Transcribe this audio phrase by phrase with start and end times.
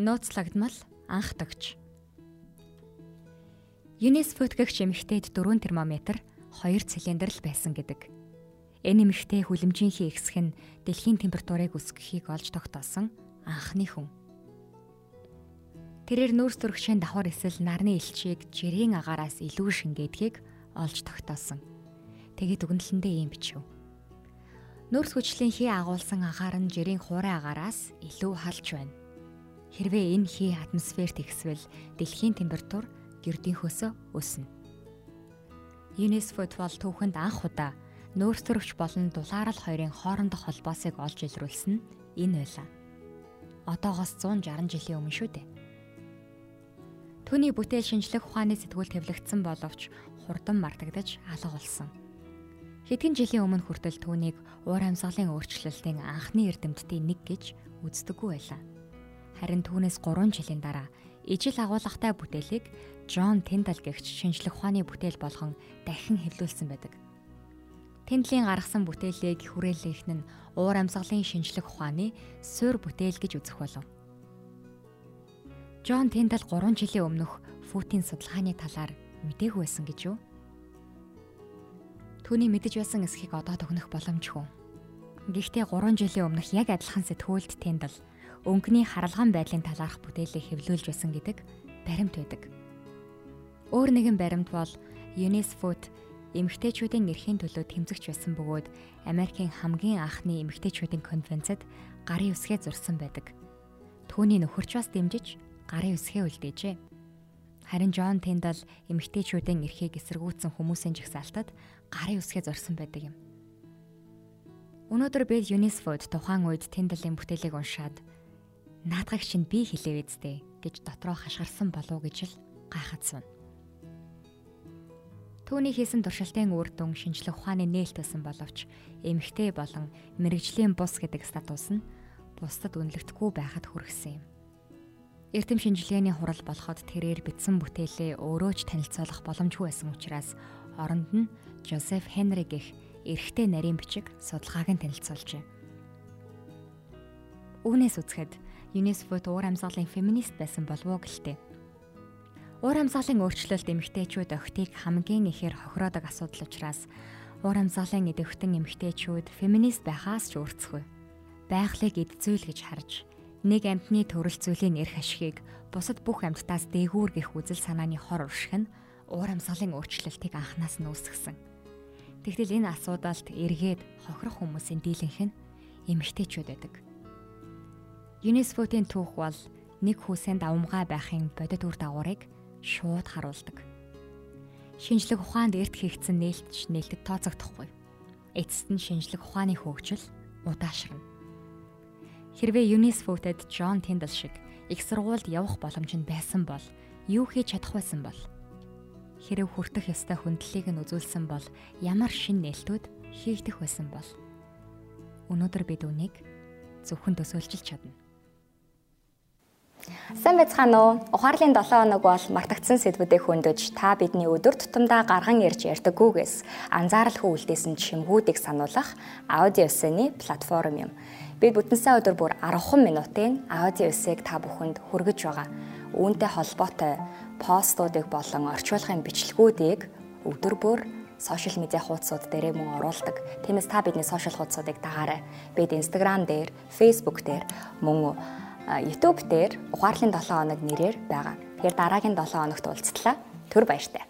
[0.00, 0.72] Нууцлагдмал
[1.12, 1.76] анх тогч.
[4.00, 6.24] ЮНЕСФОд гэгч эмэгтэйд 4 термометр
[6.64, 8.08] 2 цилиндр л байсан гэдэг.
[8.80, 10.56] Энэ эмэгтэй хүлэмжийнхээ ихсэх нь
[10.88, 13.12] дэлхийн температурыг өсгөхийг олж тогтоосон
[13.44, 14.08] анхны хүн.
[16.08, 20.40] Тэрээр нүүрс төрөгчийн давхар эсвэл нарны элчийг жирийн агаараас илүү шингээдгийг
[20.80, 21.60] олж тогтоосон.
[22.40, 23.60] Тэгээд үгэнлэндээ ийм бичв.
[24.96, 28.96] Нүүрс хүчлийн хий агуулсан агаар нь жирийн хуурай агаараас илүү халж байна.
[29.70, 31.62] Хэрвээ энэ хий атмосферт ихсвэл
[31.94, 32.90] дэлхийн температур
[33.22, 34.48] гэрдийнхөөсөө өснө.
[35.94, 37.70] ЮНЕСКОд бол түүхэнд анх удаа
[38.18, 41.84] нөөц төрөгч болон дулаарл хоёрын хоорондох холбоосыг олж илрүүлсэн нь
[42.18, 42.66] энэ байлаа.
[43.70, 45.46] Одоогоос 160 жилийн өмнө шүү дээ.
[47.30, 49.94] Түүний бүтээл шинжлэх ухааны сэтгүүл тавилагдсан боловч
[50.26, 51.86] хурдан мартагдаж алга болсон.
[52.90, 54.34] Хэдхэн жилийн өмнө хүртэл түүнийг
[54.66, 57.54] уур амьсгалын өөрчлөлтийн анхны эрдэмтдийн нэг гэж
[57.86, 58.58] үздэггүй байлаа.
[59.38, 60.88] Харин түүнээс 3 жилийн дараа
[61.28, 62.64] ижил агуулгатай бүтээлийг
[63.06, 65.54] Джон Тендал гэгч шинжлэх ухааны бүтээл болгон
[65.86, 66.94] дахин хэвлүүлсэн байдаг.
[68.10, 70.26] Тендлийн гаргасан бүтээлийг хүрээлэх нь
[70.58, 72.10] уур амьсгалын шинжлэх ухааны
[72.42, 73.86] суурь бүтээл гэж үзэх болов.
[75.86, 77.38] Джон Тендал 3 жилийн өмнөх
[77.70, 78.90] фүтийн судалгааны талаар
[79.22, 80.16] мэдээгүй байсан гэж юу?
[82.26, 84.46] Түүний мэдэж байсан эсхийг одоо төгнөх боломжгүй.
[85.30, 87.94] Гэхдээ 3 жилийн өмнөх яг адилхан сэтгүүлд Тендал
[88.48, 91.44] өнгөний харалгаан байдлын талаарх бүтээлийг хэвлүүлж байсан гэдэг
[91.84, 92.48] баримт байдаг.
[93.68, 94.72] Өөр нэгэн баримт бол
[95.20, 95.92] ЮНЕСФОд
[96.32, 98.66] эмэгтэйчүүдийн эрхийн төлөө тэмцэгч байсан бөгөөд
[99.04, 101.60] Америкийн хамгийн анхны эмэгтэйчүүдийн конвенцэд
[102.08, 103.34] гарын үсгээ зурсан байдаг.
[104.08, 105.36] Түүний нөхөрч бас дэмжиж
[105.68, 106.74] гарын үсгээ үлдээжээ.
[107.70, 108.58] Харин Джон Тендал
[108.90, 111.54] эмэгтэйчүүдийн эрхийг эсэргүүцсэн хүмүүсийн жагсаалтад
[111.92, 113.14] гарын үсгээ зурсан байдаг юм.
[114.90, 117.94] Өнөөдөр бид ЮНЕСФОд тухайн үед Тендалын бүтээлийг уншаад
[118.84, 122.34] наадгаг чинь би хэлээ үздэй гэж дотроо хашгирсан болов гэж л
[122.72, 123.24] гайхацсан.
[125.50, 128.70] Түүний хийсэн туршилтын үр дүн шинжлэх ухааны нээлт байсан боловч
[129.02, 129.90] эмгтэй болон
[130.22, 131.82] мэрэгжлийн бус гэдэг статус нь
[132.38, 134.24] бусдад үнэлэгдэхгүй байхад хүргэсэн юм.
[135.34, 140.38] Эрдэм шинжилгээний хурал болоход тэрээр бичсэн бүтээлээ өөрөө ч танилцуулах боломжгүй байсан учраас
[140.78, 141.30] оронд нь
[141.66, 142.70] Жозеф Хенри гэх
[143.02, 145.42] эрэгтэй нарийн бичиг судалгааг нь танилцуулжээ.
[147.66, 148.32] Үүнээс үзэхэд
[148.70, 151.34] ЮНЕСКОд уур амьсгалын феминист байсан болов уу гэлтэй.
[152.62, 156.86] Уур амьсгалын өөрчлөлт эмэгтэйчүүд охтыг хамгийн ихээр хохироодог асуудал учраас
[157.42, 160.86] уур амьсгалын идэвхтэн эмэгтэйчүүд феминист байхаас ч өөрцөхгүй.
[161.50, 162.90] Байгалыг эд зүйл гэж харж
[163.42, 165.42] нэг амьтны төрөл зүйлийн эрх ашигыг
[165.72, 168.70] бусад бүх амьтдаас дээгүүр гэх үзэл санааны хор урших нь
[169.08, 171.34] уур амьсгалын өөрчлөлтийг анханаас нь үүсгэсэн.
[172.22, 175.36] Тэгтэл энэ асуудалд эргээд хохирох хүмүүсийн дийлэнх нь
[175.88, 176.89] эмэгтэйчүүд байдаг.
[178.20, 179.38] ЮНЕСКО-ийн түүх бол
[179.80, 182.28] нэг хүүсэнд авамгай байхын бодит үр дагаврыг
[182.60, 183.64] шууд харуулдаг.
[184.76, 187.64] Шинжлэх ухаанд эрт хийгдсэн нээлтч нээлтэд тооцогдохгүй.
[188.36, 190.04] Эцэст нь шинжлэх ухааны хөгжил
[190.44, 191.00] удаашрна.
[192.36, 194.36] Хэрвээ ЮНЕСКО-тэд Джон Тиндл шиг
[194.68, 196.64] их сургуульд явах боломж нь байсан бол
[197.08, 198.20] юу хийж чадах байсан бол
[199.24, 201.44] хэрэг хүртэх ёстой хүндлэлийг нь үзүүлсэн бол
[201.80, 202.84] ямар шин нээлтүүд
[203.16, 204.08] хийгдэх байсан бол
[205.32, 206.12] өнөөдөр бид үнийг
[206.84, 208.09] зөвхөн төсөөлж чадна.
[210.22, 210.92] Сайн байцгаана уу?
[211.14, 217.30] Ухаарлын 7 хоног бол мартагдсан сэдвүүдээ хөндөж та бидний өдөр тутамдаа гарган ярьж ярьдаггүйгээс анзааралгүй
[217.30, 218.92] үлдээсэн чимгүүдийг сануулах
[219.24, 220.90] аудио эссэний платформ юм.
[221.40, 225.48] Бид бүтэнсээ өдөр бүр 10 минутын аудио эссэг та бүхэнд хүргэж байгаа.
[225.96, 226.94] Үүнтэй холбоотой
[227.40, 229.88] постуудыг болон орчуулгын бичлэгүүдийг
[230.28, 230.80] өдөр бүр
[231.16, 233.16] сошиал медиа хуудасууд дээрээ мөн оруулдаг.
[233.44, 235.24] Тиймээс та бидний сошиал хуудасуудыг дагаарай.
[235.56, 237.44] Бид Instagram дээр, Facebook дээр
[237.80, 238.16] мөн
[238.78, 241.34] YouTube дээр ухаарлын 7 хоног нэрээр байгаа.
[241.58, 243.16] Тэгэхээр дараагийн 7 хоногт уулзтлаа.
[243.50, 244.09] Түр баяртай.